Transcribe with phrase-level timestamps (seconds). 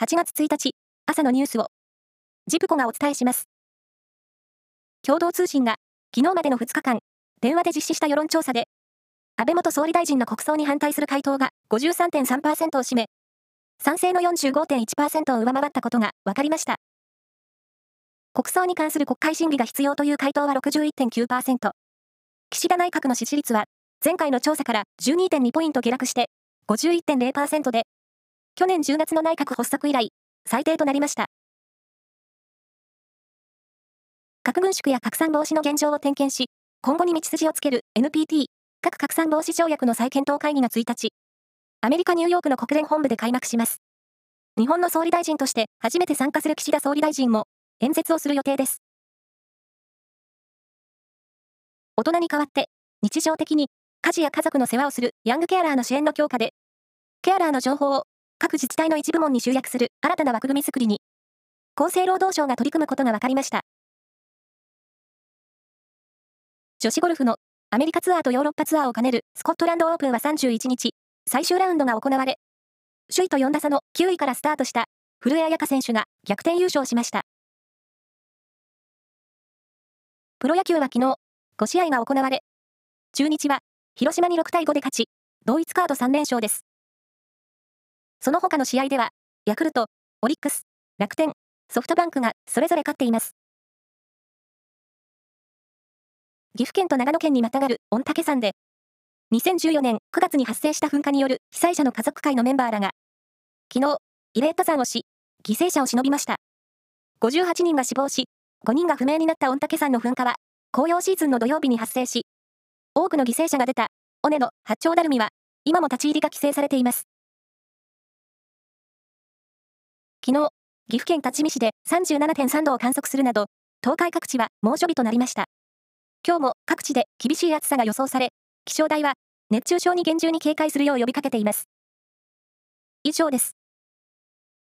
[0.00, 0.76] 8月1日、
[1.06, 1.66] 朝のニュースを、
[2.46, 3.48] ジプコがお伝えします。
[5.02, 5.74] 共同通信が、
[6.14, 7.00] 昨日までの2日間、
[7.40, 8.68] 電話で実施した世論調査で、
[9.36, 13.06] 安倍元総理大臣の国葬に反対する回答が53.3%を占め、
[13.82, 16.76] 賛成の45.1%を上回ったことが分かりました。
[18.34, 21.70] 国葬に関する国会審議が必要という回答は61.9%。
[22.50, 23.64] 岸田内閣の支持率は、
[24.04, 26.30] 前回の調査から12.2ポイント下落して
[26.68, 27.82] 51.0%で、
[28.58, 30.10] 去年10月の内閣発足以来、
[30.44, 31.26] 最低となりました。
[34.42, 36.50] 核軍縮や拡散防止の現状を点検し、
[36.82, 38.46] 今後に道筋をつける NPT、
[38.82, 41.10] 核拡散防止条約の再検討会議が1日、
[41.82, 43.80] アメリカ・ニューヨークの国連本部で開幕します。
[44.58, 47.44] 日本の総理大臣として初めて参加する岸田総理大臣も
[47.78, 48.82] 演説をする予定です。
[51.94, 52.70] 大人に代わって
[53.02, 53.68] 日常的に
[54.02, 56.54] 家事や家族の世話をするヤングケアラーの支援の強化で、
[57.22, 58.02] ケアラーの情報を
[58.38, 61.00] 各自治体の一部門に集約する新たな枠組み作りに、
[61.74, 63.62] 厚生労働省が取り組むことが分かりました。
[66.78, 67.36] 女子ゴルフの
[67.70, 70.94] アメリカツアーとヨーロッパツアーを兼ねるスコットランドオープンは31日、
[71.28, 72.38] 最終ラウンドが行われ、
[73.12, 74.84] 首位と4打差の9位からスタートした
[75.20, 77.22] 古江彩佳選手が逆転優勝しました。
[80.38, 81.16] プロ野球は昨日、
[81.58, 82.44] 5試合が行われ、
[83.12, 83.58] 中日は
[83.96, 85.08] 広島に6対5で勝ち、
[85.44, 86.67] 同一カード3連勝です。
[88.20, 89.10] その他の試合では、
[89.46, 89.86] ヤクルト、
[90.22, 90.62] オリックス、
[90.98, 91.32] 楽天、
[91.70, 93.36] ソフトバンクがそれぞれ勝っています。
[96.56, 98.52] 岐阜県と長野県にまたがる御嶽山で、
[99.32, 102.90] 2014年9月に発生した噴火による被災者の家族会のメンバーらが、
[103.72, 103.98] 昨日、
[104.36, 105.04] 慰霊登山をし、
[105.44, 106.36] 犠牲者を忍びました。
[107.20, 108.24] 58人が死亡し、
[108.66, 110.34] 5人が不明になった御嶽山の噴火は、
[110.72, 112.26] 紅葉シーズンの土曜日に発生し、
[112.94, 113.88] 多くの犠牲者が出た、
[114.22, 115.28] 尾根の八丁ダルミは、
[115.64, 117.04] 今も立ち入りが規制されています。
[120.28, 120.50] 昨日、
[120.90, 123.46] 岐阜県立見市で37.3度を観測するなど、
[123.82, 125.46] 東海各地は猛暑日となりました。
[126.22, 128.28] 今日も各地で厳しい暑さが予想され、
[128.66, 129.14] 気象台は
[129.48, 131.64] 熱中症に厳重に警戒するよう呼びかけています。
[133.04, 133.57] 以上です。